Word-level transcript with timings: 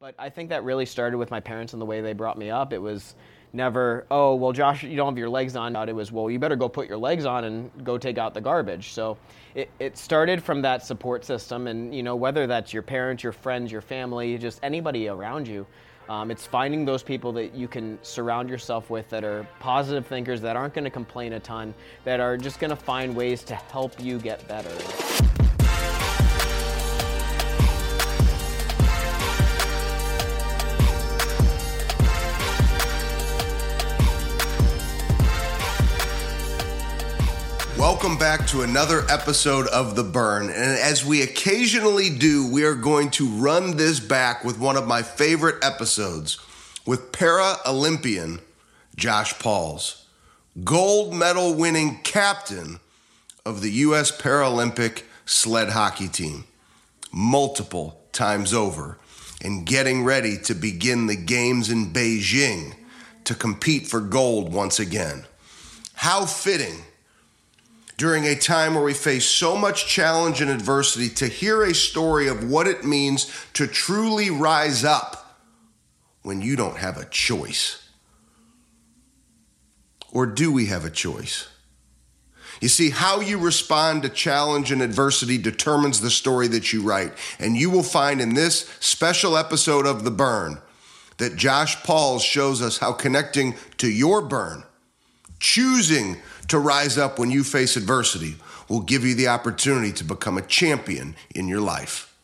But 0.00 0.14
I 0.18 0.30
think 0.30 0.48
that 0.48 0.64
really 0.64 0.86
started 0.86 1.18
with 1.18 1.30
my 1.30 1.40
parents 1.40 1.74
and 1.74 1.82
the 1.82 1.84
way 1.84 2.00
they 2.00 2.14
brought 2.14 2.38
me 2.38 2.50
up. 2.50 2.72
It 2.72 2.78
was 2.78 3.14
never, 3.52 4.06
oh, 4.10 4.34
well, 4.34 4.50
Josh, 4.50 4.82
you 4.82 4.96
don't 4.96 5.12
have 5.12 5.18
your 5.18 5.28
legs 5.28 5.56
on. 5.56 5.76
It 5.76 5.94
was, 5.94 6.10
well, 6.10 6.30
you 6.30 6.38
better 6.38 6.56
go 6.56 6.70
put 6.70 6.88
your 6.88 6.96
legs 6.96 7.26
on 7.26 7.44
and 7.44 7.70
go 7.84 7.98
take 7.98 8.16
out 8.16 8.32
the 8.32 8.40
garbage. 8.40 8.94
So 8.94 9.18
it, 9.54 9.68
it 9.78 9.98
started 9.98 10.42
from 10.42 10.62
that 10.62 10.86
support 10.86 11.22
system. 11.22 11.66
And, 11.66 11.94
you 11.94 12.02
know, 12.02 12.16
whether 12.16 12.46
that's 12.46 12.72
your 12.72 12.82
parents, 12.82 13.22
your 13.22 13.34
friends, 13.34 13.70
your 13.70 13.82
family, 13.82 14.38
just 14.38 14.58
anybody 14.62 15.08
around 15.08 15.46
you, 15.46 15.66
um, 16.08 16.30
it's 16.30 16.46
finding 16.46 16.86
those 16.86 17.02
people 17.02 17.30
that 17.32 17.54
you 17.54 17.68
can 17.68 17.98
surround 18.00 18.48
yourself 18.48 18.88
with 18.88 19.06
that 19.10 19.22
are 19.22 19.46
positive 19.58 20.06
thinkers, 20.06 20.40
that 20.40 20.56
aren't 20.56 20.72
going 20.72 20.84
to 20.84 20.90
complain 20.90 21.34
a 21.34 21.40
ton, 21.40 21.74
that 22.04 22.20
are 22.20 22.38
just 22.38 22.58
going 22.58 22.70
to 22.70 22.74
find 22.74 23.14
ways 23.14 23.42
to 23.42 23.54
help 23.54 24.02
you 24.02 24.18
get 24.18 24.48
better. 24.48 24.72
Welcome 37.92 38.18
back 38.18 38.46
to 38.46 38.62
another 38.62 39.04
episode 39.10 39.66
of 39.66 39.96
The 39.96 40.04
Burn. 40.04 40.44
And 40.44 40.78
as 40.78 41.04
we 41.04 41.22
occasionally 41.22 42.08
do, 42.08 42.48
we 42.48 42.62
are 42.62 42.76
going 42.76 43.10
to 43.10 43.26
run 43.26 43.76
this 43.76 43.98
back 43.98 44.44
with 44.44 44.60
one 44.60 44.76
of 44.76 44.86
my 44.86 45.02
favorite 45.02 45.56
episodes 45.64 46.38
with 46.86 47.10
para 47.10 47.56
Olympian 47.66 48.38
Josh 48.94 49.36
Pauls, 49.40 50.06
gold 50.62 51.12
medal 51.12 51.52
winning 51.52 51.98
captain 52.04 52.78
of 53.44 53.60
the 53.60 53.72
U.S. 53.72 54.16
Paralympic 54.16 55.02
sled 55.26 55.70
hockey 55.70 56.06
team, 56.06 56.44
multiple 57.10 58.00
times 58.12 58.54
over, 58.54 58.98
and 59.42 59.66
getting 59.66 60.04
ready 60.04 60.38
to 60.44 60.54
begin 60.54 61.08
the 61.08 61.16
games 61.16 61.68
in 61.68 61.92
Beijing 61.92 62.76
to 63.24 63.34
compete 63.34 63.88
for 63.88 64.00
gold 64.00 64.52
once 64.52 64.78
again. 64.78 65.24
How 65.94 66.24
fitting 66.24 66.84
during 68.00 68.24
a 68.24 68.34
time 68.34 68.74
where 68.74 68.82
we 68.82 68.94
face 68.94 69.26
so 69.26 69.54
much 69.54 69.86
challenge 69.86 70.40
and 70.40 70.50
adversity 70.50 71.10
to 71.10 71.26
hear 71.26 71.62
a 71.62 71.74
story 71.74 72.28
of 72.28 72.48
what 72.48 72.66
it 72.66 72.82
means 72.82 73.30
to 73.52 73.66
truly 73.66 74.30
rise 74.30 74.84
up 74.84 75.36
when 76.22 76.40
you 76.40 76.56
don't 76.56 76.78
have 76.78 76.96
a 76.96 77.04
choice. 77.04 77.90
Or 80.10 80.24
do 80.24 80.50
we 80.50 80.64
have 80.64 80.86
a 80.86 80.90
choice? 80.90 81.46
You 82.62 82.70
see, 82.70 82.88
how 82.88 83.20
you 83.20 83.36
respond 83.36 84.02
to 84.02 84.08
challenge 84.08 84.72
and 84.72 84.80
adversity 84.80 85.36
determines 85.36 86.00
the 86.00 86.08
story 86.08 86.48
that 86.48 86.72
you 86.72 86.80
write. 86.80 87.12
And 87.38 87.54
you 87.54 87.68
will 87.68 87.82
find 87.82 88.22
in 88.22 88.32
this 88.32 88.60
special 88.80 89.36
episode 89.36 89.84
of 89.84 90.04
The 90.04 90.10
Burn 90.10 90.56
that 91.18 91.36
Josh 91.36 91.82
Pauls 91.82 92.22
shows 92.22 92.62
us 92.62 92.78
how 92.78 92.94
connecting 92.94 93.56
to 93.76 93.90
your 93.90 94.22
burn, 94.22 94.64
choosing 95.40 96.16
to 96.48 96.58
rise 96.58 96.98
up 96.98 97.18
when 97.18 97.30
you 97.30 97.42
face 97.42 97.76
adversity 97.76 98.36
will 98.68 98.80
give 98.80 99.04
you 99.04 99.14
the 99.14 99.26
opportunity 99.26 99.92
to 99.92 100.04
become 100.04 100.38
a 100.38 100.42
champion 100.42 101.16
in 101.34 101.48
your 101.48 101.60
life. 101.60 102.14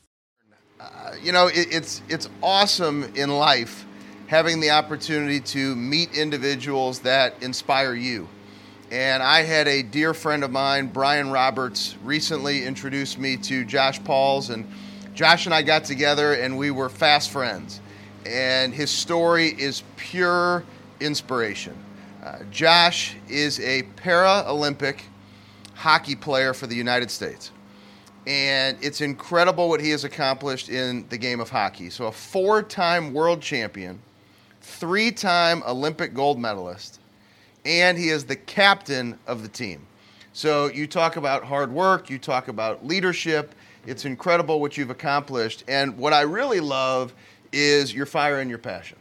Uh, 0.78 1.12
you 1.20 1.32
know, 1.32 1.48
it, 1.48 1.66
it's 1.72 2.02
it's 2.08 2.28
awesome 2.42 3.02
in 3.16 3.30
life 3.30 3.84
having 4.28 4.60
the 4.60 4.70
opportunity 4.70 5.40
to 5.40 5.74
meet 5.76 6.16
individuals 6.16 7.00
that 7.00 7.34
inspire 7.42 7.94
you. 7.94 8.28
And 8.90 9.22
I 9.22 9.42
had 9.42 9.66
a 9.66 9.82
dear 9.82 10.14
friend 10.14 10.44
of 10.44 10.50
mine, 10.50 10.88
Brian 10.88 11.30
Roberts, 11.30 11.96
recently 12.04 12.64
introduced 12.64 13.18
me 13.18 13.36
to 13.38 13.64
Josh 13.64 14.02
Pauls, 14.04 14.50
and 14.50 14.70
Josh 15.14 15.46
and 15.46 15.54
I 15.54 15.62
got 15.62 15.84
together 15.84 16.34
and 16.34 16.58
we 16.58 16.70
were 16.70 16.88
fast 16.88 17.30
friends. 17.30 17.80
And 18.24 18.74
his 18.74 18.90
story 18.90 19.48
is 19.48 19.82
pure 19.96 20.64
inspiration. 21.00 21.74
Uh, 22.26 22.38
Josh 22.50 23.14
is 23.28 23.60
a 23.60 23.84
Paralympic 23.96 25.02
hockey 25.74 26.16
player 26.16 26.52
for 26.52 26.66
the 26.66 26.74
United 26.74 27.08
States. 27.08 27.52
And 28.26 28.76
it's 28.80 29.00
incredible 29.00 29.68
what 29.68 29.80
he 29.80 29.90
has 29.90 30.02
accomplished 30.02 30.68
in 30.68 31.06
the 31.08 31.18
game 31.18 31.38
of 31.38 31.50
hockey. 31.50 31.88
So, 31.88 32.06
a 32.06 32.12
four 32.12 32.64
time 32.64 33.12
world 33.12 33.40
champion, 33.40 34.00
three 34.60 35.12
time 35.12 35.62
Olympic 35.68 36.14
gold 36.14 36.40
medalist, 36.40 36.98
and 37.64 37.96
he 37.96 38.08
is 38.08 38.24
the 38.24 38.34
captain 38.34 39.16
of 39.28 39.42
the 39.42 39.48
team. 39.48 39.86
So, 40.32 40.66
you 40.66 40.88
talk 40.88 41.14
about 41.14 41.44
hard 41.44 41.70
work, 41.70 42.10
you 42.10 42.18
talk 42.18 42.48
about 42.48 42.84
leadership. 42.84 43.54
It's 43.86 44.04
incredible 44.04 44.60
what 44.60 44.76
you've 44.76 44.90
accomplished. 44.90 45.62
And 45.68 45.96
what 45.96 46.12
I 46.12 46.22
really 46.22 46.58
love 46.58 47.14
is 47.52 47.94
your 47.94 48.06
fire 48.06 48.40
and 48.40 48.50
your 48.50 48.58
passion. 48.58 48.98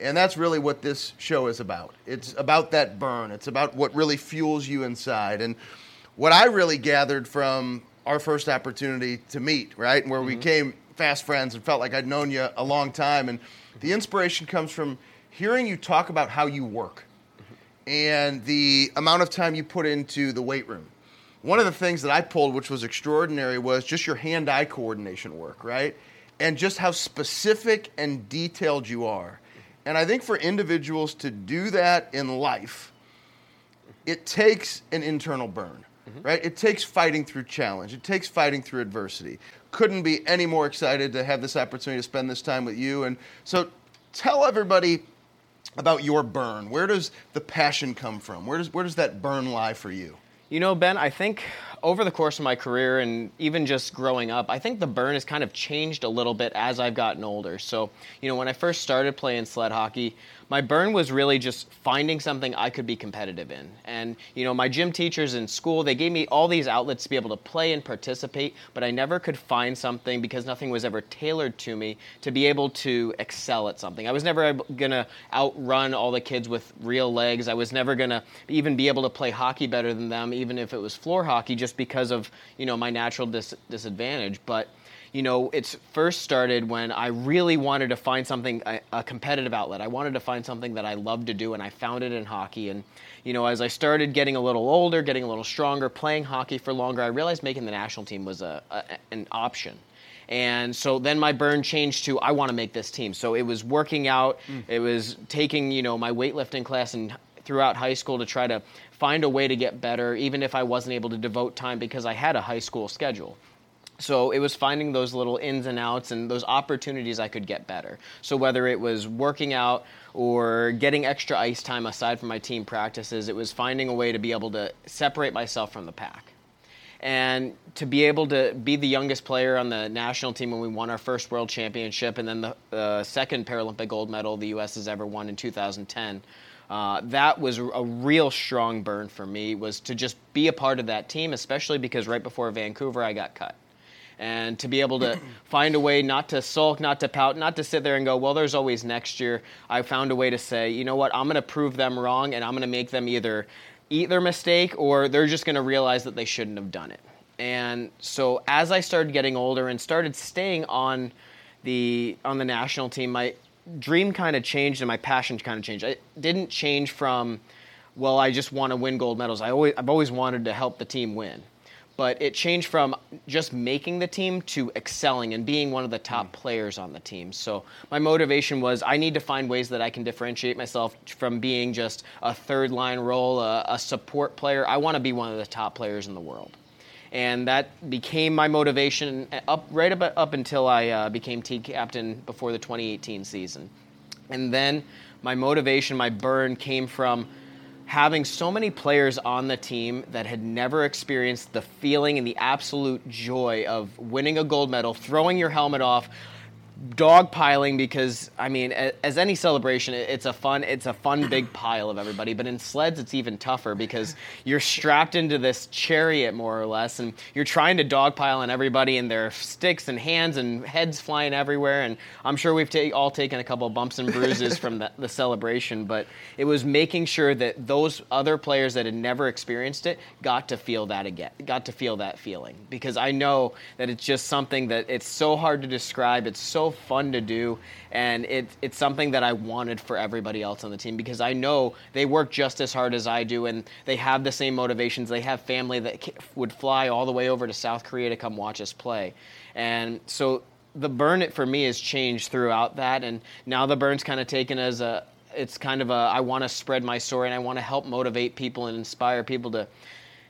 And 0.00 0.16
that's 0.16 0.36
really 0.36 0.58
what 0.58 0.82
this 0.82 1.12
show 1.18 1.46
is 1.46 1.60
about. 1.60 1.94
It's 2.06 2.34
about 2.38 2.70
that 2.70 2.98
burn. 2.98 3.30
It's 3.30 3.46
about 3.46 3.74
what 3.74 3.94
really 3.94 4.16
fuels 4.16 4.66
you 4.66 4.84
inside. 4.84 5.42
And 5.42 5.56
what 6.16 6.32
I 6.32 6.46
really 6.46 6.78
gathered 6.78 7.28
from 7.28 7.82
our 8.06 8.18
first 8.18 8.48
opportunity 8.48 9.18
to 9.30 9.40
meet, 9.40 9.76
right, 9.76 10.06
where 10.08 10.20
mm-hmm. 10.20 10.26
we 10.26 10.36
came 10.36 10.74
fast 10.96 11.24
friends 11.24 11.54
and 11.54 11.62
felt 11.62 11.80
like 11.80 11.94
I'd 11.94 12.06
known 12.06 12.30
you 12.30 12.48
a 12.56 12.64
long 12.64 12.92
time. 12.92 13.28
And 13.28 13.38
the 13.80 13.92
inspiration 13.92 14.46
comes 14.46 14.70
from 14.70 14.98
hearing 15.30 15.66
you 15.66 15.76
talk 15.76 16.08
about 16.08 16.28
how 16.28 16.46
you 16.46 16.64
work 16.64 17.04
and 17.86 18.44
the 18.44 18.92
amount 18.96 19.22
of 19.22 19.30
time 19.30 19.54
you 19.54 19.64
put 19.64 19.86
into 19.86 20.32
the 20.32 20.42
weight 20.42 20.68
room. 20.68 20.86
One 21.42 21.58
of 21.58 21.64
the 21.64 21.72
things 21.72 22.02
that 22.02 22.10
I 22.10 22.20
pulled, 22.20 22.54
which 22.54 22.68
was 22.68 22.84
extraordinary, 22.84 23.58
was 23.58 23.84
just 23.84 24.06
your 24.06 24.16
hand 24.16 24.50
eye 24.50 24.66
coordination 24.66 25.38
work, 25.38 25.64
right? 25.64 25.96
And 26.38 26.56
just 26.56 26.76
how 26.78 26.90
specific 26.90 27.90
and 27.96 28.28
detailed 28.28 28.88
you 28.88 29.06
are. 29.06 29.40
And 29.90 29.98
I 29.98 30.04
think 30.04 30.22
for 30.22 30.36
individuals 30.36 31.14
to 31.14 31.32
do 31.32 31.68
that 31.70 32.10
in 32.12 32.38
life, 32.38 32.92
it 34.06 34.24
takes 34.24 34.82
an 34.92 35.02
internal 35.02 35.48
burn, 35.48 35.84
mm-hmm. 36.08 36.22
right? 36.22 36.44
It 36.44 36.56
takes 36.56 36.84
fighting 36.84 37.24
through 37.24 37.42
challenge, 37.42 37.92
it 37.92 38.04
takes 38.04 38.28
fighting 38.28 38.62
through 38.62 38.82
adversity. 38.82 39.40
Couldn't 39.72 40.04
be 40.04 40.24
any 40.28 40.46
more 40.46 40.66
excited 40.66 41.12
to 41.14 41.24
have 41.24 41.42
this 41.42 41.56
opportunity 41.56 41.98
to 41.98 42.04
spend 42.04 42.30
this 42.30 42.40
time 42.40 42.64
with 42.64 42.78
you. 42.78 43.02
And 43.02 43.16
so 43.42 43.68
tell 44.12 44.44
everybody 44.44 45.02
about 45.76 46.04
your 46.04 46.22
burn. 46.22 46.70
Where 46.70 46.86
does 46.86 47.10
the 47.32 47.40
passion 47.40 47.92
come 47.92 48.20
from? 48.20 48.46
Where 48.46 48.58
does, 48.58 48.72
where 48.72 48.84
does 48.84 48.94
that 48.94 49.20
burn 49.20 49.50
lie 49.50 49.74
for 49.74 49.90
you? 49.90 50.16
You 50.50 50.60
know, 50.60 50.76
Ben, 50.76 50.98
I 50.98 51.10
think 51.10 51.42
over 51.82 52.04
the 52.04 52.10
course 52.10 52.38
of 52.38 52.44
my 52.44 52.54
career 52.54 53.00
and 53.00 53.30
even 53.38 53.66
just 53.66 53.94
growing 53.94 54.30
up, 54.30 54.46
I 54.48 54.58
think 54.58 54.80
the 54.80 54.86
burn 54.86 55.14
has 55.14 55.24
kind 55.24 55.42
of 55.42 55.52
changed 55.52 56.04
a 56.04 56.08
little 56.08 56.34
bit 56.34 56.52
as 56.54 56.80
I've 56.80 56.94
gotten 56.94 57.24
older. 57.24 57.58
So, 57.58 57.90
you 58.20 58.28
know, 58.28 58.36
when 58.36 58.48
I 58.48 58.52
first 58.52 58.82
started 58.82 59.16
playing 59.16 59.44
sled 59.46 59.72
hockey, 59.72 60.16
my 60.50 60.60
burn 60.60 60.92
was 60.92 61.12
really 61.12 61.38
just 61.38 61.72
finding 61.84 62.18
something 62.18 62.56
I 62.56 62.70
could 62.70 62.84
be 62.84 62.96
competitive 62.96 63.52
in. 63.52 63.70
And, 63.84 64.16
you 64.34 64.44
know, 64.44 64.52
my 64.52 64.68
gym 64.68 64.90
teachers 64.90 65.34
in 65.34 65.46
school, 65.46 65.84
they 65.84 65.94
gave 65.94 66.10
me 66.10 66.26
all 66.26 66.48
these 66.48 66.66
outlets 66.66 67.04
to 67.04 67.08
be 67.08 67.14
able 67.14 67.30
to 67.30 67.36
play 67.36 67.72
and 67.72 67.84
participate, 67.84 68.56
but 68.74 68.82
I 68.82 68.90
never 68.90 69.20
could 69.20 69.38
find 69.38 69.78
something 69.78 70.20
because 70.20 70.46
nothing 70.46 70.68
was 70.70 70.84
ever 70.84 71.02
tailored 71.02 71.56
to 71.58 71.76
me 71.76 71.96
to 72.22 72.32
be 72.32 72.46
able 72.46 72.68
to 72.70 73.14
excel 73.20 73.68
at 73.68 73.78
something. 73.78 74.08
I 74.08 74.12
was 74.12 74.24
never 74.24 74.52
going 74.52 74.90
to 74.90 75.06
outrun 75.32 75.94
all 75.94 76.10
the 76.10 76.20
kids 76.20 76.48
with 76.48 76.72
real 76.80 77.12
legs. 77.12 77.46
I 77.46 77.54
was 77.54 77.72
never 77.72 77.94
going 77.94 78.10
to 78.10 78.24
even 78.48 78.74
be 78.74 78.88
able 78.88 79.04
to 79.04 79.10
play 79.10 79.30
hockey 79.30 79.68
better 79.68 79.94
than 79.94 80.08
them, 80.08 80.34
even 80.34 80.58
if 80.58 80.74
it 80.74 80.78
was 80.78 80.96
floor 80.96 81.22
hockey, 81.22 81.54
just 81.54 81.69
because 81.72 82.10
of, 82.10 82.30
you 82.56 82.66
know, 82.66 82.76
my 82.76 82.90
natural 82.90 83.26
dis- 83.26 83.54
disadvantage. 83.68 84.40
But, 84.46 84.68
you 85.12 85.22
know, 85.22 85.50
it's 85.52 85.76
first 85.92 86.22
started 86.22 86.68
when 86.68 86.92
I 86.92 87.08
really 87.08 87.56
wanted 87.56 87.88
to 87.88 87.96
find 87.96 88.26
something, 88.26 88.62
a, 88.66 88.80
a, 88.92 89.02
competitive 89.02 89.52
outlet. 89.52 89.80
I 89.80 89.88
wanted 89.88 90.14
to 90.14 90.20
find 90.20 90.44
something 90.44 90.74
that 90.74 90.84
I 90.84 90.94
loved 90.94 91.26
to 91.26 91.34
do, 91.34 91.54
and 91.54 91.62
I 91.62 91.70
found 91.70 92.04
it 92.04 92.12
in 92.12 92.24
hockey. 92.24 92.68
And, 92.68 92.84
you 93.24 93.32
know, 93.32 93.46
as 93.46 93.60
I 93.60 93.68
started 93.68 94.12
getting 94.12 94.36
a 94.36 94.40
little 94.40 94.68
older, 94.68 95.02
getting 95.02 95.24
a 95.24 95.28
little 95.28 95.44
stronger, 95.44 95.88
playing 95.88 96.24
hockey 96.24 96.58
for 96.58 96.72
longer, 96.72 97.02
I 97.02 97.06
realized 97.06 97.42
making 97.42 97.64
the 97.64 97.72
national 97.72 98.06
team 98.06 98.24
was 98.24 98.42
a, 98.42 98.62
a 98.70 98.82
an 99.10 99.26
option. 99.32 99.78
And 100.30 100.74
so 100.74 101.00
then 101.00 101.18
my 101.18 101.32
burn 101.32 101.62
changed 101.62 102.04
to 102.04 102.20
I 102.20 102.30
want 102.30 102.50
to 102.50 102.54
make 102.54 102.72
this 102.72 102.92
team. 102.92 103.12
So 103.12 103.34
it 103.34 103.42
was 103.42 103.64
working 103.64 104.06
out, 104.06 104.38
mm. 104.46 104.62
it 104.68 104.78
was 104.78 105.16
taking, 105.28 105.72
you 105.72 105.82
know, 105.82 105.98
my 105.98 106.12
weightlifting 106.12 106.64
class 106.64 106.94
and 106.94 107.12
throughout 107.44 107.74
high 107.74 107.94
school 107.94 108.16
to 108.16 108.24
try 108.24 108.46
to 108.46 108.62
find 109.00 109.24
a 109.24 109.28
way 109.28 109.48
to 109.48 109.56
get 109.56 109.80
better, 109.80 110.14
even 110.14 110.42
if 110.42 110.54
I 110.54 110.62
wasn't 110.62 110.92
able 110.92 111.10
to 111.10 111.16
devote 111.16 111.56
time 111.56 111.78
because 111.78 112.04
I 112.04 112.12
had 112.12 112.36
a 112.36 112.40
high 112.42 112.58
school 112.58 112.86
schedule. 112.86 113.36
So 113.98 114.30
it 114.30 114.38
was 114.38 114.54
finding 114.54 114.92
those 114.92 115.12
little 115.14 115.38
ins 115.38 115.66
and 115.66 115.78
outs 115.78 116.10
and 116.10 116.30
those 116.30 116.44
opportunities 116.44 117.18
I 117.18 117.28
could 117.28 117.46
get 117.46 117.66
better. 117.66 117.98
So 118.20 118.36
whether 118.36 118.66
it 118.66 118.78
was 118.78 119.08
working 119.08 119.52
out 119.52 119.84
or 120.14 120.72
getting 120.72 121.06
extra 121.06 121.38
ice 121.38 121.62
time 121.62 121.86
aside 121.86 122.20
from 122.20 122.28
my 122.28 122.38
team 122.38 122.64
practices, 122.64 123.28
it 123.28 123.36
was 123.36 123.52
finding 123.52 123.88
a 123.88 123.94
way 123.94 124.12
to 124.12 124.18
be 124.18 124.32
able 124.32 124.50
to 124.52 124.72
separate 124.86 125.32
myself 125.32 125.72
from 125.72 125.86
the 125.86 125.92
pack. 125.92 126.32
And 127.00 127.54
to 127.76 127.86
be 127.86 128.04
able 128.04 128.26
to 128.28 128.52
be 128.52 128.76
the 128.76 128.88
youngest 128.88 129.24
player 129.24 129.56
on 129.56 129.70
the 129.70 129.88
national 129.88 130.34
team 130.34 130.50
when 130.50 130.60
we 130.60 130.68
won 130.68 130.90
our 130.90 130.98
first 130.98 131.30
world 131.30 131.48
championship 131.48 132.18
and 132.18 132.28
then 132.28 132.40
the 132.42 132.56
uh, 132.76 133.02
second 133.04 133.46
Paralympic 133.46 133.88
gold 133.88 134.10
medal 134.10 134.36
the 134.36 134.48
U.S. 134.48 134.74
has 134.74 134.88
ever 134.88 135.06
won 135.06 135.30
in 135.30 135.36
2010. 135.36 136.22
Uh, 136.70 137.00
that 137.02 137.38
was 137.40 137.58
a 137.58 137.84
real 137.84 138.30
strong 138.30 138.82
burn 138.82 139.08
for 139.08 139.26
me 139.26 139.56
was 139.56 139.80
to 139.80 139.92
just 139.92 140.16
be 140.32 140.46
a 140.46 140.52
part 140.52 140.78
of 140.78 140.86
that 140.86 141.08
team 141.08 141.32
especially 141.32 141.78
because 141.78 142.06
right 142.06 142.22
before 142.22 142.48
vancouver 142.52 143.02
i 143.02 143.12
got 143.12 143.34
cut 143.34 143.56
and 144.20 144.58
to 144.58 144.68
be 144.68 144.80
able 144.82 145.00
to 145.00 145.18
find 145.46 145.74
a 145.74 145.80
way 145.80 146.02
not 146.02 146.28
to 146.28 146.40
sulk, 146.42 146.78
not 146.78 147.00
to 147.00 147.08
pout, 147.08 147.36
not 147.36 147.56
to 147.56 147.64
sit 147.64 147.82
there 147.82 147.96
and 147.96 148.04
go, 148.04 148.16
well, 148.16 148.34
there's 148.34 148.54
always 148.54 148.84
next 148.84 149.18
year. 149.18 149.42
I 149.68 149.82
found 149.82 150.12
a 150.12 150.14
way 150.14 150.30
to 150.30 150.38
say, 150.38 150.70
you 150.70 150.84
know 150.84 150.94
what, 150.94 151.10
I'm 151.14 151.24
going 151.24 151.36
to 151.36 151.42
prove 151.42 151.76
them 151.76 151.98
wrong 151.98 152.34
and 152.34 152.44
I'm 152.44 152.52
going 152.52 152.60
to 152.60 152.68
make 152.68 152.90
them 152.90 153.08
either 153.08 153.46
eat 153.88 154.08
their 154.08 154.20
mistake 154.20 154.74
or 154.78 155.08
they're 155.08 155.26
just 155.26 155.44
going 155.44 155.56
to 155.56 155.62
realize 155.62 156.04
that 156.04 156.14
they 156.14 156.26
shouldn't 156.26 156.58
have 156.58 156.70
done 156.70 156.92
it. 156.92 157.00
And 157.38 157.90
so 157.98 158.42
as 158.46 158.70
I 158.70 158.80
started 158.80 159.14
getting 159.14 159.36
older 159.36 159.68
and 159.68 159.80
started 159.80 160.14
staying 160.14 160.66
on 160.66 161.12
the 161.64 162.16
on 162.24 162.36
the 162.38 162.44
national 162.44 162.90
team, 162.90 163.12
my 163.12 163.34
dream 163.78 164.12
kind 164.12 164.36
of 164.36 164.42
changed 164.42 164.80
and 164.80 164.88
my 164.88 164.96
passion 164.96 165.38
kind 165.38 165.58
of 165.58 165.64
changed. 165.64 165.84
It 165.84 166.02
didn't 166.18 166.50
change 166.50 166.90
from 166.92 167.40
well, 167.96 168.18
I 168.18 168.30
just 168.30 168.52
want 168.52 168.70
to 168.70 168.76
win 168.76 168.98
gold 168.98 169.18
medals. 169.18 169.40
I 169.40 169.50
always 169.50 169.74
I've 169.76 169.88
always 169.88 170.10
wanted 170.10 170.44
to 170.46 170.52
help 170.52 170.78
the 170.78 170.84
team 170.84 171.14
win 171.14 171.42
but 172.00 172.16
it 172.22 172.32
changed 172.32 172.68
from 172.68 172.96
just 173.28 173.52
making 173.52 173.98
the 173.98 174.06
team 174.06 174.40
to 174.40 174.72
excelling 174.74 175.34
and 175.34 175.44
being 175.44 175.70
one 175.70 175.84
of 175.84 175.90
the 175.90 175.98
top 175.98 176.28
mm. 176.28 176.32
players 176.32 176.78
on 176.78 176.94
the 176.94 177.00
team. 177.00 177.30
So 177.30 177.62
my 177.90 177.98
motivation 177.98 178.62
was 178.62 178.82
I 178.86 178.96
need 178.96 179.12
to 179.12 179.20
find 179.20 179.50
ways 179.50 179.68
that 179.68 179.82
I 179.82 179.90
can 179.90 180.02
differentiate 180.02 180.56
myself 180.56 180.96
from 181.18 181.40
being 181.40 181.74
just 181.74 182.04
a 182.22 182.32
third 182.32 182.70
line 182.70 182.98
role, 182.98 183.38
a, 183.40 183.66
a 183.68 183.78
support 183.78 184.34
player. 184.34 184.66
I 184.66 184.78
want 184.78 184.94
to 184.94 184.98
be 184.98 185.12
one 185.12 185.30
of 185.30 185.36
the 185.36 185.44
top 185.44 185.74
players 185.74 186.06
in 186.06 186.14
the 186.14 186.22
world. 186.22 186.56
And 187.12 187.48
that 187.48 187.90
became 187.90 188.34
my 188.34 188.46
motivation 188.46 189.26
up 189.48 189.66
right 189.70 189.90
up, 189.90 190.12
up 190.16 190.32
until 190.32 190.68
I 190.68 190.88
uh, 190.88 191.08
became 191.08 191.42
team 191.42 191.62
captain 191.62 192.22
before 192.26 192.52
the 192.52 192.58
2018 192.58 193.24
season. 193.24 193.68
And 194.28 194.54
then 194.54 194.84
my 195.22 195.34
motivation, 195.34 195.96
my 195.96 196.10
burn 196.10 196.54
came 196.56 196.86
from 196.86 197.26
having 197.86 198.24
so 198.24 198.52
many 198.52 198.70
players 198.70 199.18
on 199.18 199.48
the 199.48 199.56
team 199.56 200.04
that 200.12 200.24
had 200.24 200.40
never 200.40 200.84
experienced 200.84 201.52
the 201.52 201.60
feeling 201.60 202.18
and 202.18 202.26
the 202.26 202.36
absolute 202.36 203.06
joy 203.08 203.64
of 203.66 203.98
winning 203.98 204.38
a 204.38 204.44
gold 204.44 204.70
medal, 204.70 204.94
throwing 204.94 205.36
your 205.36 205.50
helmet 205.50 205.80
off, 205.80 206.08
dogpiling 206.88 207.76
because 207.76 208.30
I 208.38 208.48
mean, 208.48 208.72
as 208.72 209.18
any 209.18 209.34
celebration, 209.34 209.92
it's 209.92 210.24
a 210.24 210.32
fun, 210.32 210.64
it's 210.64 210.86
a 210.86 210.94
fun 210.94 211.28
big 211.28 211.52
pile 211.52 211.90
of 211.90 211.98
everybody. 211.98 212.32
But 212.32 212.46
in 212.46 212.58
sleds, 212.58 212.98
it's 212.98 213.12
even 213.12 213.36
tougher 213.36 213.74
because 213.74 214.16
you're 214.44 214.60
strapped 214.60 215.14
into 215.14 215.36
this 215.38 215.66
chariot 215.66 216.32
more 216.34 216.60
or 216.60 216.66
less, 216.66 216.98
and 216.98 217.12
you're 217.34 217.44
trying 217.44 217.76
to 217.76 217.84
dogpile 217.84 218.38
on 218.38 218.50
everybody, 218.50 218.96
and 218.96 219.10
there 219.10 219.26
are 219.26 219.30
sticks 219.30 219.88
and 219.88 219.98
hands 219.98 220.38
and 220.38 220.64
heads 220.64 221.00
flying 221.00 221.34
everywhere. 221.34 221.82
And 221.82 221.98
I'm 222.24 222.36
sure 222.36 222.54
we've 222.54 222.70
ta- 222.70 222.90
all 222.94 223.10
taken 223.10 223.40
a 223.40 223.44
couple 223.44 223.68
bumps 223.68 223.98
and 223.98 224.10
bruises 224.10 224.56
from 224.58 224.78
the, 224.78 224.90
the 224.98 225.08
celebration, 225.08 225.84
but 225.84 226.06
it 226.38 226.46
was 226.46 226.64
making 226.64 227.06
sure 227.06 227.34
that 227.34 227.66
those 227.66 228.00
other 228.10 228.38
players 228.38 228.74
that 228.74 228.86
had 228.86 228.94
never 228.94 229.28
experienced 229.28 229.86
it 229.86 229.98
got 230.22 230.48
to 230.48 230.56
feel 230.56 230.86
that 230.86 231.04
again, 231.04 231.30
got 231.44 231.66
to 231.66 231.72
feel 231.72 231.98
that 231.98 232.18
feeling 232.18 232.56
because 232.70 232.96
I 232.96 233.10
know 233.10 233.54
that 233.76 233.90
it's 233.90 234.04
just 234.04 234.28
something 234.28 234.68
that 234.68 234.86
it's 234.88 235.06
so 235.06 235.36
hard 235.36 235.62
to 235.62 235.68
describe. 235.68 236.26
It's 236.26 236.40
so 236.40 236.69
fun 236.70 237.12
to 237.12 237.20
do, 237.20 237.58
and 237.92 238.24
it, 238.24 238.48
it's 238.62 238.76
something 238.76 239.10
that 239.12 239.22
I 239.22 239.32
wanted 239.32 239.80
for 239.80 239.96
everybody 239.96 240.42
else 240.42 240.64
on 240.64 240.70
the 240.70 240.76
team 240.76 240.96
because 240.96 241.20
I 241.20 241.32
know 241.32 241.74
they 241.92 242.06
work 242.06 242.30
just 242.30 242.60
as 242.60 242.72
hard 242.72 242.94
as 242.94 243.06
I 243.06 243.24
do, 243.24 243.46
and 243.46 243.68
they 243.84 243.96
have 243.96 244.24
the 244.24 244.32
same 244.32 244.54
motivations. 244.54 245.08
They 245.08 245.20
have 245.20 245.40
family 245.42 245.80
that 245.80 246.08
would 246.34 246.52
fly 246.52 246.88
all 246.88 247.06
the 247.06 247.12
way 247.12 247.28
over 247.28 247.46
to 247.46 247.52
South 247.52 247.84
Korea 247.84 248.08
to 248.10 248.16
come 248.16 248.36
watch 248.36 248.60
us 248.60 248.72
play, 248.72 249.14
and 249.54 250.00
so 250.06 250.42
the 250.74 250.88
burn 250.88 251.20
it 251.22 251.34
for 251.34 251.44
me 251.44 251.64
has 251.64 251.80
changed 251.80 252.30
throughout 252.30 252.76
that, 252.76 253.04
and 253.04 253.20
now 253.46 253.66
the 253.66 253.76
burn's 253.76 254.04
kind 254.04 254.20
of 254.20 254.26
taken 254.26 254.58
as 254.58 254.80
a 254.80 255.04
it's 255.34 255.58
kind 255.58 255.80
of 255.80 255.90
a 255.90 255.94
I 255.94 256.20
want 256.20 256.42
to 256.42 256.48
spread 256.48 256.82
my 256.82 256.98
story 256.98 257.28
and 257.28 257.34
I 257.34 257.38
want 257.38 257.56
to 257.58 257.62
help 257.62 257.86
motivate 257.86 258.34
people 258.34 258.66
and 258.66 258.76
inspire 258.76 259.22
people 259.22 259.50
to 259.52 259.66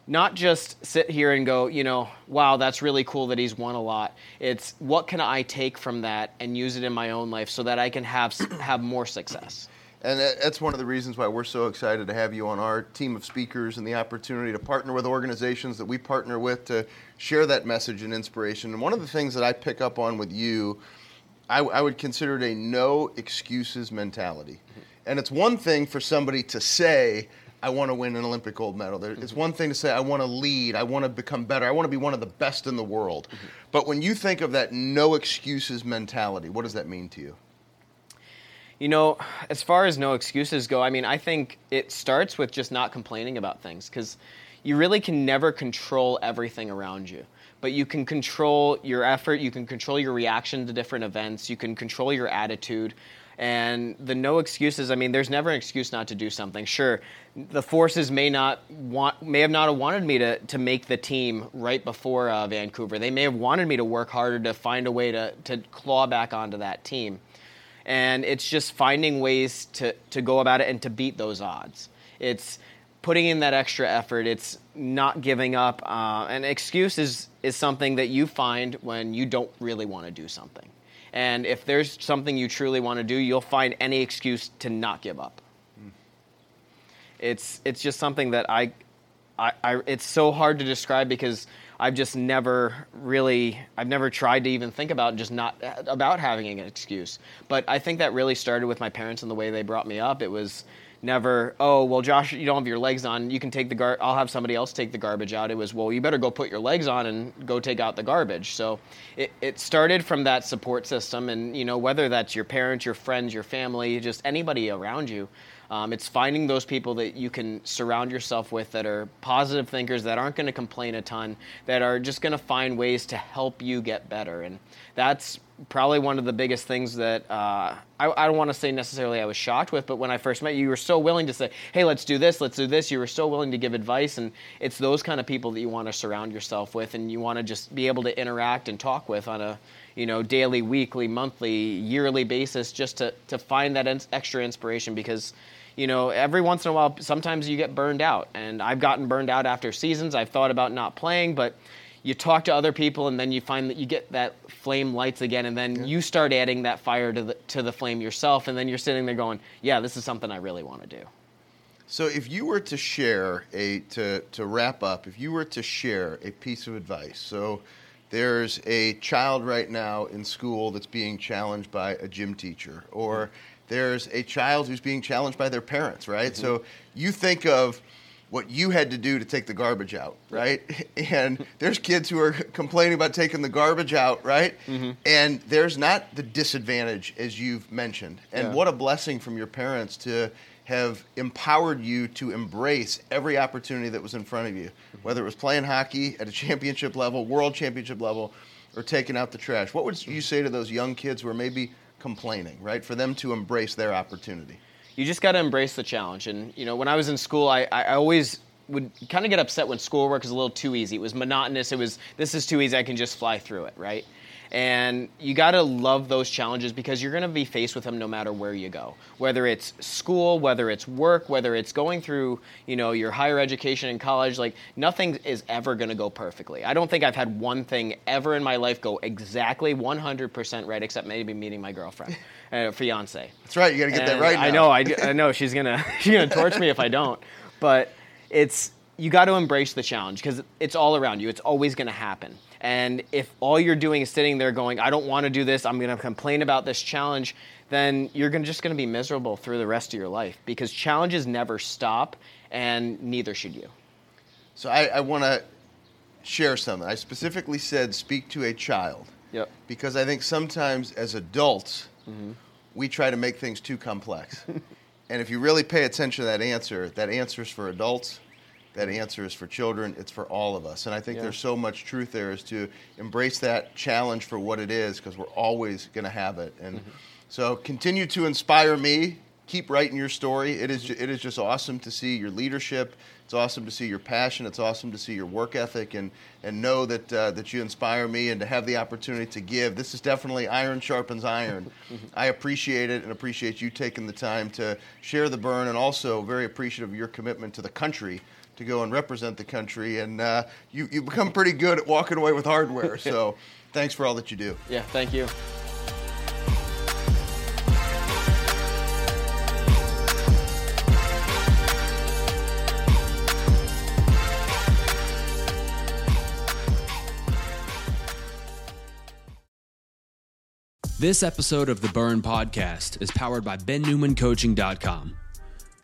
not 0.07 0.35
just 0.35 0.85
sit 0.85 1.11
here 1.11 1.33
and 1.33 1.47
go, 1.47 1.67
you 1.67 1.85
know, 1.85 2.09
wow, 2.27 2.57
that's 2.57 2.83
really 2.83 3.05
cool 3.05 3.29
that 3.29 3.39
he's 3.39 3.57
won 3.57 3.75
a 3.75 3.83
lot. 3.83 4.17
It's 4.41 4.75
what 4.79 5.07
can 5.07 5.21
I 5.21 5.43
take 5.43 5.79
from 5.79 6.01
that 6.03 6.35
and 6.41 6.57
use 6.57 6.77
it 6.77 6.85
in 6.85 6.93
my 6.93 7.11
own 7.11 7.31
life 7.31 7.49
so 7.49 7.63
that 7.63 7.79
I 7.79 7.91
can 7.91 8.05
have 8.05 8.35
have 8.61 8.83
more 8.83 9.07
success. 9.07 9.69
And 10.03 10.19
that's 10.19 10.63
one 10.63 10.73
of 10.73 10.79
the 10.79 10.87
reasons 10.87 11.19
why 11.19 11.29
we're 11.29 11.45
so 11.45 11.67
excited 11.67 12.07
to 12.07 12.15
have 12.15 12.33
you 12.33 12.49
on 12.49 12.59
our 12.59 12.83
team 12.83 13.15
of 13.15 13.25
speakers 13.25 13.77
and 13.77 13.87
the 13.87 13.95
opportunity 13.95 14.51
to 14.51 14.59
partner 14.59 14.95
with 14.95 15.05
organizations 15.05 15.77
that 15.77 15.85
we 15.85 15.99
partner 15.99 16.39
with 16.39 16.65
to 16.67 16.87
share 17.19 17.45
that 17.45 17.67
message 17.67 18.03
and 18.03 18.15
inspiration. 18.15 18.73
And 18.73 18.81
one 18.81 18.95
of 18.95 19.01
the 19.01 19.07
things 19.07 19.35
that 19.35 19.45
I 19.45 19.53
pick 19.53 19.83
up 19.83 19.99
on 19.99 20.17
with 20.17 20.33
you, 20.33 20.81
I, 21.51 21.59
I 21.59 21.83
would 21.83 21.99
consider 21.99 22.37
it 22.37 22.43
a 22.43 22.55
no 22.55 23.13
excuses 23.19 23.93
mentality. 23.93 24.55
Mm-hmm. 24.55 24.81
And 25.05 25.19
it's 25.19 25.31
one 25.31 25.59
thing 25.59 25.87
for 25.87 26.01
somebody 26.01 26.43
to 26.45 26.61
say, 26.63 27.29
I 27.63 27.69
want 27.71 27.91
to 27.91 27.95
win 27.95 28.17
an 28.17 28.25
Olympic 28.25 28.55
gold 28.55 28.77
medal. 28.77 29.03
It's 29.05 29.33
mm-hmm. 29.33 29.39
one 29.39 29.53
thing 29.53 29.69
to 29.69 29.75
say, 29.75 29.93
I 29.93 30.01
want 30.01 30.23
to 30.23 30.27
lead, 30.27 30.75
I 30.75 30.83
want 30.83 31.05
to 31.05 31.09
become 31.09 31.45
better, 31.45 31.67
I 31.67 31.71
want 31.71 31.85
to 31.85 31.91
be 31.91 31.97
one 31.97 32.15
of 32.15 32.21
the 32.21 32.27
best 32.27 32.67
in 32.67 32.77
the 32.77 32.85
world. 32.85 33.29
Mm-hmm. 33.29 33.47
But 33.73 33.87
when 33.87 34.01
you 34.01 34.15
think 34.15 34.41
of 34.41 34.53
that 34.53 34.73
no 34.73 35.15
excuses 35.15 35.85
mentality, 35.85 36.49
what 36.49 36.63
does 36.63 36.73
that 36.75 36.89
mean 36.89 37.09
to 37.11 37.21
you? 37.21 37.37
You 38.79 38.89
know, 38.89 39.19
as 39.51 39.63
far 39.63 39.85
as 39.85 39.99
no 39.99 40.15
excuses 40.15 40.67
go, 40.67 40.83
I 40.83 40.89
mean, 40.89 41.05
I 41.05 41.19
think 41.19 41.59
it 41.71 41.93
starts 41.93 42.39
with 42.39 42.51
just 42.51 42.73
not 42.73 42.93
complaining 42.93 43.37
about 43.37 43.61
things 43.61 43.91
because 43.91 44.17
you 44.63 44.77
really 44.77 45.01
can 45.01 45.27
never 45.27 45.53
control 45.53 46.19
everything 46.23 46.71
around 46.71 47.09
you. 47.09 47.25
But 47.61 47.73
you 47.73 47.85
can 47.85 48.07
control 48.07 48.79
your 48.83 49.05
effort, 49.05 49.41
you 49.41 49.51
can 49.51 49.67
control 49.67 49.99
your 49.99 50.15
reaction 50.15 50.67
to 50.67 50.73
different 50.73 51.05
events, 51.05 51.51
you 51.51 51.59
can 51.59 51.77
control 51.77 52.11
your 52.11 52.29
attitude. 52.29 52.95
And 53.41 53.97
the 53.99 54.15
no 54.15 54.39
excuses, 54.39 54.91
I 54.91 54.97
mean, 54.97 55.13
there's 55.13 55.31
never 55.31 55.49
an 55.49 55.57
excuse 55.57 55.93
not 55.93 56.09
to 56.09 56.15
do 56.15 56.29
something. 56.29 56.67
Sure, 56.67 57.01
the 57.35 57.63
forces 57.63 58.11
may 58.11 58.29
not 58.29 58.71
want, 58.71 59.23
may 59.23 59.41
have 59.41 59.51
not 59.51 59.75
wanted 59.75 60.05
me 60.05 60.19
to, 60.19 60.39
to 60.39 60.59
make 60.59 60.85
the 60.85 60.99
team 60.99 61.47
right 61.55 61.83
before 61.83 62.29
uh, 62.29 62.47
Vancouver. 62.49 62.99
They 62.99 63.11
may 63.11 63.23
have 63.23 63.33
wanted 63.33 63.67
me 63.67 63.79
to 63.79 63.85
work 63.85 64.11
harder 64.11 64.39
to 64.41 64.53
find 64.53 64.87
a 64.87 64.93
way 64.93 65.13
to, 65.13 65.33
to 65.45 65.57
claw 65.73 66.07
back 66.07 66.35
onto 66.35 66.59
that 66.59 66.85
team. 66.85 67.19
And 67.87 68.27
it's 68.27 68.47
just 68.47 68.73
finding 68.73 69.21
ways 69.21 69.65
to, 69.73 69.95
to 70.11 70.21
go 70.21 70.41
about 70.41 70.61
it 70.61 70.69
and 70.69 70.83
to 70.83 70.91
beat 70.91 71.17
those 71.17 71.41
odds. 71.41 71.89
It's 72.19 72.59
putting 73.01 73.25
in 73.25 73.41
that 73.41 73.55
extra 73.55 73.89
effort. 73.89 74.27
It's 74.27 74.59
not 74.75 75.23
giving 75.23 75.55
up. 75.55 75.81
Uh, 75.87 76.27
an 76.29 76.45
excuse 76.45 76.99
is, 76.99 77.29
is 77.43 77.57
something 77.57 77.95
that 77.97 78.09
you 78.09 78.27
find 78.27 78.75
when 78.83 79.15
you 79.15 79.25
don't 79.25 79.51
really 79.61 79.87
want 79.87 80.05
to 80.05 80.13
do 80.13 80.29
something. 80.29 80.69
And 81.13 81.45
if 81.45 81.65
there's 81.65 81.99
something 82.01 82.37
you 82.37 82.49
truly 82.49 82.81
want 82.81 82.99
to 82.99 83.05
do, 83.05 83.15
you'll 83.15 83.41
find 83.41 83.75
any 83.81 84.01
excuse 84.01 84.51
to 84.61 84.71
not 84.71 85.03
give 85.03 85.19
up. 85.19 85.41
It's 87.19 87.61
it's 87.65 87.83
just 87.83 87.99
something 87.99 88.31
that 88.31 88.49
I, 88.49 88.73
I, 89.39 89.53
I, 89.63 89.81
it's 89.87 90.07
so 90.07 90.33
hard 90.33 90.59
to 90.61 90.65
describe 90.65 91.09
because 91.09 91.47
I've 91.79 91.95
just 91.95 92.17
never 92.17 92.87
really 92.95 93.59
I've 93.77 93.89
never 93.89 94.09
tried 94.09 94.45
to 94.45 94.51
even 94.51 94.71
think 94.71 94.91
about 94.91 95.17
just 95.17 95.31
not 95.31 95.57
about 95.87 96.19
having 96.19 96.47
an 96.49 96.67
excuse. 96.67 97.19
But 97.49 97.65
I 97.69 97.79
think 97.79 97.99
that 97.99 98.15
really 98.15 98.35
started 98.35 98.67
with 98.67 98.81
my 98.81 98.89
parents 98.89 99.23
and 99.23 99.31
the 99.31 99.35
way 99.35 99.51
they 99.51 99.63
brought 99.63 99.87
me 99.87 100.01
up. 100.01 100.23
It 100.23 100.31
was 100.31 100.65
never 101.03 101.55
oh 101.61 101.85
well 101.85 102.03
josh 102.03 102.33
you 102.33 102.45
don't 102.45 102.57
have 102.57 102.67
your 102.67 102.79
legs 102.79 103.05
on. 103.05 103.31
You 103.31 103.41
can 103.41 103.51
take 103.51 103.69
the 103.69 103.75
gar 103.75 103.97
i'll 104.01 104.15
have 104.15 104.31
somebody 104.31 104.55
else 104.55 104.73
take 104.73 104.93
the 104.93 104.99
garbage 104.99 105.33
out. 105.33 105.51
It 105.51 105.57
was 105.57 105.75
well 105.75 105.93
you 105.93 106.01
better 106.01 106.19
go 106.19 106.31
put 106.31 106.51
your 106.51 106.61
legs 106.61 106.87
on 106.87 107.07
and 107.07 107.33
go 107.47 107.61
take 107.61 107.81
out 107.81 107.97
the 107.97 108.03
garbage. 108.03 108.53
So 108.53 108.79
it, 109.17 109.33
it 109.41 109.59
started 109.59 110.05
from 110.05 110.25
that 110.25 110.45
support 110.45 110.87
system 110.87 111.29
and 111.29 111.57
you 111.57 111.65
know 111.65 111.79
whether 111.79 112.09
that's 112.09 112.35
your 112.35 112.45
parents 112.45 112.85
your 112.85 112.95
friends 112.95 113.33
your 113.33 113.43
family 113.43 113.99
just 114.01 114.23
anybody 114.25 114.71
around 114.71 115.09
you 115.09 115.29
um, 115.71 115.93
it's 115.93 116.09
finding 116.09 116.49
those 116.49 116.65
people 116.65 116.95
that 116.97 117.15
you 117.15 117.31
can 117.31 117.65
surround 117.65 118.11
yourself 118.11 118.51
with 118.51 118.73
that 118.73 118.87
are 118.87 119.09
positive 119.21 119.69
thinkers, 119.69 120.03
that 120.03 120.19
aren't 120.19 120.35
going 120.35 120.47
to 120.47 120.53
complain 120.53 120.97
a 120.97 121.03
ton, 121.03 121.37
that 121.67 121.81
are 121.81 122.01
just 122.01 122.21
going 122.21 122.33
to 122.33 122.39
find 122.39 122.77
ways 122.77 123.07
to 123.07 123.17
help 123.17 123.63
you 123.63 123.81
get 123.81 124.09
better. 124.09 124.43
And 124.43 124.59
that's 124.97 125.39
probably 125.69 125.99
one 125.99 126.19
of 126.19 126.25
the 126.25 126.33
biggest 126.33 126.67
things 126.67 126.97
that 126.97 127.31
uh, 127.31 127.75
I, 127.99 128.13
I, 128.17 128.27
don't 128.27 128.37
want 128.37 128.49
to 128.49 128.55
say 128.55 128.73
necessarily 128.73 129.21
I 129.21 129.25
was 129.27 129.37
shocked 129.37 129.73
with, 129.73 129.87
but 129.87 129.97
when 129.97 130.11
I 130.11 130.17
first 130.17 130.43
met 130.43 130.55
you, 130.55 130.63
you 130.63 130.69
were 130.69 130.77
so 130.77 130.99
willing 130.99 131.27
to 131.27 131.33
say, 131.33 131.51
hey, 131.73 131.85
let's 131.85 132.05
do 132.05 132.19
this, 132.19 132.41
let's 132.41 132.57
do 132.57 132.67
this. 132.67 132.91
You 132.91 132.99
were 132.99 133.07
so 133.07 133.29
willing 133.29 133.51
to 133.51 133.59
give 133.59 133.75
advice. 133.75 134.19
And 134.19 134.33
it's 134.59 134.79
those 134.79 135.03
kind 135.03 135.21
of 135.21 135.27
people 135.27 135.51
that 135.53 135.61
you 135.61 135.69
want 135.69 135.89
to 135.89 135.93
surround 135.93 136.33
yourself 136.33 136.75
with 136.75 136.95
and 136.95 137.13
you 137.13 137.21
want 137.21 137.39
to 137.39 137.43
just 137.43 137.75
be 137.75 137.87
able 137.87 138.03
to 138.05 138.19
interact 138.19 138.69
and 138.69 138.81
talk 138.81 139.09
with 139.09 139.29
on 139.29 139.41
a 139.41 139.59
you 139.97 140.07
know, 140.07 140.23
daily, 140.23 140.63
weekly, 140.63 141.09
monthly, 141.09 141.53
yearly 141.53 142.25
basis 142.25 142.73
just 142.73 142.97
to, 142.99 143.13
to 143.29 143.39
find 143.39 143.77
that 143.77 144.07
extra 144.13 144.43
inspiration 144.43 144.95
because 144.95 145.35
you 145.77 145.87
know, 145.87 146.11
every 146.11 146.41
once 146.41 146.65
in 146.65 146.71
a 146.71 146.73
while, 146.73 146.97
sometimes 147.01 147.49
you 147.49 147.57
get 147.57 147.75
burned 147.75 148.03
out. 148.03 148.29
And 148.35 148.61
I've 148.61 148.81
gotten 148.81 149.07
burned 149.07 149.31
out 149.31 149.47
after 149.47 149.73
seasons. 149.73 150.15
I've 150.15 150.29
thought 150.29 150.51
about 150.51 150.73
not 150.73 150.97
playing, 150.97 151.35
but 151.35 151.55
you 152.03 152.15
talk 152.15 152.45
to 152.45 152.55
other 152.55 152.73
people 152.73 153.09
and 153.09 153.21
then 153.21 153.31
you 153.31 153.41
find 153.41 153.69
that 153.69 153.77
you 153.77 153.87
get 153.87 154.11
that 154.13 154.35
flame 154.51 154.95
lights 154.95 155.21
again 155.21 155.47
and 155.47 155.57
then 155.57 155.77
yeah. 155.77 155.85
you 155.85 156.01
start 156.01 156.33
adding 156.33 156.63
that 156.63 156.81
fire 156.81 157.13
to 157.13 157.23
the 157.23 157.35
to 157.49 157.63
the 157.63 157.73
flame 157.73 158.01
yourself 158.01 158.49
and 158.49 158.57
then 158.57 158.69
you're 158.69 158.79
sitting 158.79 159.07
there 159.07 159.15
going 159.15 159.41
yeah 159.63 159.81
this 159.81 159.97
is 159.97 160.05
something 160.05 160.31
i 160.31 160.37
really 160.37 160.63
want 160.63 160.81
to 160.83 160.89
do 160.89 161.03
so 161.87 162.07
if 162.07 162.31
you 162.31 162.47
were 162.47 162.61
to 162.61 162.77
share 162.77 163.45
a 163.53 163.81
to 163.81 164.21
to 164.33 164.47
wrap 164.47 164.83
up 164.83 165.07
if 165.07 165.19
you 165.19 165.33
were 165.33 165.45
to 165.45 165.63
share 165.63 166.19
a 166.25 166.31
piece 166.31 166.67
of 166.67 166.75
advice 166.75 167.19
so 167.19 167.61
there's 168.11 168.61
a 168.67 168.95
child 168.95 169.45
right 169.45 169.71
now 169.71 170.07
in 170.07 170.25
school 170.25 170.71
that's 170.71 170.87
being 170.87 171.17
challenged 171.17 171.71
by 171.71 171.93
a 171.97 172.09
gym 172.09 172.35
teacher 172.35 172.85
or 172.93 173.31
there's 173.71 174.09
a 174.13 174.23
child 174.25 174.67
who's 174.67 174.81
being 174.81 175.01
challenged 175.01 175.39
by 175.39 175.49
their 175.49 175.61
parents, 175.63 176.09
right? 176.09 176.33
Mm-hmm. 176.33 176.43
So 176.43 176.65
you 176.95 177.13
think 177.13 177.47
of 177.47 177.81
what 178.31 178.49
you 178.49 178.71
had 178.71 178.93
to 178.93 178.99
do 178.99 179.19
to 179.19 179.25
take 179.25 179.47
the 179.47 179.55
garbage 179.55 179.95
out, 179.95 180.17
right? 180.31 180.63
And 181.11 181.45
there's 181.59 181.79
kids 181.79 182.09
who 182.09 182.19
are 182.21 182.33
complaining 182.33 182.95
about 182.95 183.15
taking 183.15 183.43
the 183.43 183.49
garbage 183.49 183.95
out, 183.95 184.25
right? 184.25 184.55
Mm-hmm. 184.67 184.93
And 185.05 185.41
there's 185.43 185.77
not 185.77 186.15
the 186.15 186.23
disadvantage 186.23 187.15
as 187.19 187.41
you've 187.41 187.71
mentioned. 187.73 188.21
And 188.33 188.49
yeah. 188.49 188.55
what 188.55 188.69
a 188.69 188.73
blessing 188.73 189.19
from 189.19 189.37
your 189.37 189.47
parents 189.49 189.97
to 189.99 190.31
have 190.65 191.05
empowered 191.17 191.81
you 191.81 192.07
to 192.07 192.31
embrace 192.31 193.01
every 193.11 193.39
opportunity 193.39 193.89
that 193.89 194.03
was 194.03 194.15
in 194.15 194.25
front 194.25 194.49
of 194.49 194.57
you, 194.57 194.69
mm-hmm. 194.69 194.99
whether 195.03 195.23
it 195.23 195.25
was 195.25 195.35
playing 195.35 195.65
hockey 195.65 196.17
at 196.21 196.29
a 196.29 196.33
championship 196.33 196.95
level, 196.95 197.27
world 197.27 197.55
championship 197.55 198.01
level, 198.01 198.33
or 198.77 198.83
taking 198.83 199.17
out 199.17 199.33
the 199.33 199.39
trash. 199.39 199.75
What 199.75 199.85
would 199.85 200.07
you 200.07 200.21
say 200.21 200.43
to 200.43 200.51
those 200.51 200.71
young 200.71 200.95
kids 200.95 201.23
who 201.23 201.29
are 201.29 201.35
maybe 201.35 201.73
complaining, 201.99 202.63
right? 202.63 202.85
For 202.85 202.95
them 202.95 203.15
to 203.17 203.33
embrace 203.33 203.75
their 203.75 203.93
opportunity 203.93 204.59
you 204.97 205.05
just 205.05 205.21
got 205.21 205.33
to 205.33 205.39
embrace 205.39 205.75
the 205.75 205.83
challenge. 205.83 206.27
And 206.27 206.53
you 206.57 206.65
know, 206.67 206.77
when 206.77 206.89
I 206.89 206.97
was 206.97 207.09
in 207.09 207.17
school, 207.17 207.49
I, 207.49 207.67
I 207.73 207.95
always 207.95 208.41
would 208.69 208.91
kind 209.09 209.25
of 209.25 209.31
get 209.31 209.39
upset 209.39 209.67
when 209.67 209.79
schoolwork 209.79 210.23
was 210.23 210.31
a 210.31 210.35
little 210.35 210.51
too 210.51 210.75
easy. 210.75 210.97
It 210.97 211.01
was 211.01 211.15
monotonous. 211.15 211.73
It 211.73 211.79
was 211.79 211.99
this 212.17 212.35
is 212.35 212.47
too 212.47 212.61
easy. 212.61 212.77
I 212.77 212.83
can 212.83 212.97
just 212.97 213.19
fly 213.19 213.39
through 213.39 213.67
it, 213.67 213.75
right? 213.77 214.05
And 214.53 215.09
you 215.21 215.35
got 215.35 215.53
to 215.53 215.63
love 215.63 216.09
those 216.09 216.29
challenges 216.29 216.73
because 216.73 217.01
you're 217.01 217.13
going 217.13 217.23
to 217.23 217.29
be 217.29 217.45
faced 217.45 217.77
with 217.77 217.85
them 217.85 217.99
no 217.99 218.09
matter 218.09 218.33
where 218.33 218.53
you 218.53 218.69
go. 218.69 218.97
Whether 219.19 219.47
it's 219.47 219.75
school, 219.79 220.41
whether 220.41 220.71
it's 220.71 220.89
work, 220.89 221.29
whether 221.29 221.55
it's 221.55 221.71
going 221.73 222.03
through, 222.03 222.41
you 222.67 222.75
know, 222.75 222.91
your 222.91 223.13
higher 223.13 223.39
education 223.39 223.91
in 223.91 223.99
college, 224.01 224.39
like 224.39 224.57
nothing 224.75 225.17
is 225.25 225.45
ever 225.49 225.77
going 225.77 225.89
to 225.89 225.95
go 225.95 226.11
perfectly. 226.11 226.65
I 226.65 226.75
don't 226.75 226.91
think 226.91 227.05
I've 227.05 227.15
had 227.15 227.39
one 227.39 227.65
thing 227.65 227.95
ever 228.09 228.35
in 228.35 228.43
my 228.43 228.57
life 228.57 228.81
go 228.81 228.99
exactly 229.05 229.73
100% 229.73 230.67
right 230.67 230.83
except 230.83 231.07
maybe 231.07 231.33
meeting 231.33 231.61
my 231.61 231.71
girlfriend, 231.71 232.17
uh, 232.53 232.73
fiance. 232.73 233.31
That's 233.45 233.57
right. 233.57 233.73
You 233.73 233.79
got 233.79 233.85
to 233.87 233.91
get 233.93 234.01
and 234.01 234.09
that 234.09 234.21
right 234.21 234.35
now. 234.35 234.43
I 234.43 234.51
know. 234.51 234.71
I, 234.71 235.11
I 235.11 235.13
know 235.13 235.31
she's 235.31 235.55
going 235.55 235.67
to 235.67 235.85
she's 236.01 236.13
going 236.13 236.29
to 236.29 236.35
torch 236.35 236.59
me 236.59 236.69
if 236.69 236.81
I 236.81 236.89
don't. 236.89 237.21
But 237.61 237.93
it's 238.31 238.73
you 238.97 239.11
got 239.11 239.27
to 239.27 239.35
embrace 239.35 239.73
the 239.75 239.83
challenge 239.83 240.23
because 240.23 240.43
it's 240.59 240.75
all 240.75 240.97
around 240.97 241.21
you. 241.21 241.29
It's 241.29 241.41
always 241.41 241.75
going 241.75 241.87
to 241.87 241.93
happen. 241.93 242.37
And 242.61 243.03
if 243.11 243.33
all 243.41 243.59
you're 243.59 243.77
doing 243.77 244.03
is 244.03 244.11
sitting 244.11 244.39
there 244.39 244.53
going, 244.53 244.79
I 244.79 244.91
don't 244.91 245.07
want 245.07 245.25
to 245.25 245.31
do 245.31 245.45
this, 245.45 245.65
I'm 245.65 245.79
going 245.79 245.95
to 245.95 246.01
complain 246.01 246.43
about 246.43 246.65
this 246.65 246.81
challenge, 246.81 247.35
then 247.71 248.11
you're 248.13 248.31
gonna, 248.31 248.45
just 248.45 248.63
going 248.63 248.75
to 248.75 248.77
be 248.77 248.87
miserable 248.87 249.37
through 249.37 249.59
the 249.59 249.67
rest 249.67 249.95
of 249.95 249.99
your 249.99 250.09
life 250.09 250.37
because 250.45 250.71
challenges 250.71 251.27
never 251.27 251.59
stop, 251.59 252.17
and 252.51 253.03
neither 253.03 253.35
should 253.35 253.55
you. 253.55 253.69
So 254.55 254.69
I, 254.69 254.87
I 254.87 255.01
want 255.01 255.25
to 255.25 255.43
share 256.23 256.57
something. 256.57 256.87
I 256.87 256.97
specifically 256.97 257.59
said 257.59 257.95
speak 257.95 258.29
to 258.31 258.45
a 258.45 258.53
child. 258.53 259.07
Yep. 259.33 259.49
Because 259.69 259.97
I 259.97 260.05
think 260.05 260.23
sometimes 260.23 260.93
as 260.93 261.15
adults, 261.15 261.89
mm-hmm. 262.09 262.33
we 262.75 262.89
try 262.89 263.11
to 263.11 263.17
make 263.17 263.39
things 263.39 263.61
too 263.61 263.79
complex. 263.79 264.45
and 265.09 265.23
if 265.23 265.31
you 265.31 265.39
really 265.39 265.63
pay 265.63 265.85
attention 265.85 266.23
to 266.23 266.27
that 266.27 266.43
answer, 266.43 266.89
that 266.91 267.09
answer 267.09 267.43
is 267.43 267.49
for 267.49 267.69
adults 267.69 268.21
that 268.75 268.89
answer 268.89 269.25
is 269.25 269.35
for 269.35 269.47
children, 269.47 269.95
it's 269.99 270.13
for 270.13 270.25
all 270.27 270.57
of 270.57 270.65
us. 270.65 270.87
And 270.87 270.95
I 270.95 271.01
think 271.01 271.17
yeah. 271.17 271.23
there's 271.23 271.39
so 271.39 271.57
much 271.57 271.85
truth 271.85 272.13
there 272.13 272.31
is 272.31 272.43
to 272.45 272.69
embrace 272.99 273.39
that 273.41 273.75
challenge 273.75 274.27
for 274.27 274.39
what 274.39 274.61
it 274.61 274.71
is 274.71 274.99
because 274.99 275.17
we're 275.17 275.27
always 275.27 275.89
going 275.93 276.05
to 276.05 276.11
have 276.11 276.39
it. 276.39 276.55
And 276.61 276.77
mm-hmm. 276.77 276.91
so 277.29 277.57
continue 277.57 278.07
to 278.07 278.27
inspire 278.27 278.77
me. 278.77 279.19
Keep 279.47 279.69
writing 279.69 279.97
your 279.97 280.09
story. 280.09 280.53
It 280.53 280.71
is, 280.71 280.89
it 280.89 281.11
is 281.11 281.21
just 281.21 281.37
awesome 281.37 281.81
to 281.81 281.91
see 281.91 282.17
your 282.17 282.31
leadership. 282.31 282.95
It's 283.25 283.35
awesome 283.35 283.65
to 283.65 283.71
see 283.73 283.87
your 283.87 283.99
passion. 283.99 284.47
It's 284.47 284.61
awesome 284.61 284.93
to 284.93 284.99
see 284.99 285.15
your 285.15 285.27
work 285.27 285.57
ethic 285.57 285.95
and, 285.95 286.13
and 286.45 286.63
know 286.63 286.87
that, 286.87 287.13
uh, 287.13 287.33
that 287.33 287.53
you 287.53 287.61
inspire 287.61 288.07
me 288.07 288.29
and 288.31 288.41
to 288.41 288.47
have 288.47 288.65
the 288.65 288.77
opportunity 288.77 289.27
to 289.27 289.41
give. 289.41 289.75
This 289.75 289.93
is 289.93 290.01
definitely 290.01 290.47
iron 290.47 290.81
sharpens 290.81 291.25
iron. 291.25 291.71
Mm-hmm. 291.91 292.07
I 292.15 292.27
appreciate 292.27 292.89
it 292.89 293.03
and 293.03 293.11
appreciate 293.11 293.61
you 293.61 293.69
taking 293.69 294.07
the 294.07 294.13
time 294.13 294.49
to 294.51 294.79
share 295.01 295.29
the 295.29 295.37
burn 295.37 295.67
and 295.67 295.77
also 295.77 296.23
very 296.23 296.45
appreciative 296.45 296.91
of 296.91 296.95
your 296.95 297.09
commitment 297.09 297.53
to 297.55 297.63
the 297.63 297.69
country 297.69 298.21
to 298.61 298.65
go 298.67 298.83
and 298.83 298.93
represent 298.93 299.39
the 299.39 299.45
country. 299.45 300.01
And 300.01 300.21
uh, 300.21 300.45
you, 300.71 300.87
you 300.93 301.03
become 301.03 301.33
pretty 301.33 301.53
good 301.53 301.79
at 301.79 301.87
walking 301.87 302.19
away 302.19 302.33
with 302.33 302.45
hardware. 302.45 302.99
So 302.99 303.37
thanks 303.73 303.95
for 303.95 304.07
all 304.07 304.15
that 304.15 304.31
you 304.31 304.37
do. 304.37 304.57
Yeah, 304.69 304.83
thank 304.83 305.13
you. 305.13 305.27
This 320.99 321.23
episode 321.23 321.71
of 321.71 321.81
the 321.81 321.89
Burn 321.89 322.21
Podcast 322.21 323.01
is 323.01 323.11
powered 323.11 323.43
by 323.43 323.57
BenNewmanCoaching.com 323.57 325.17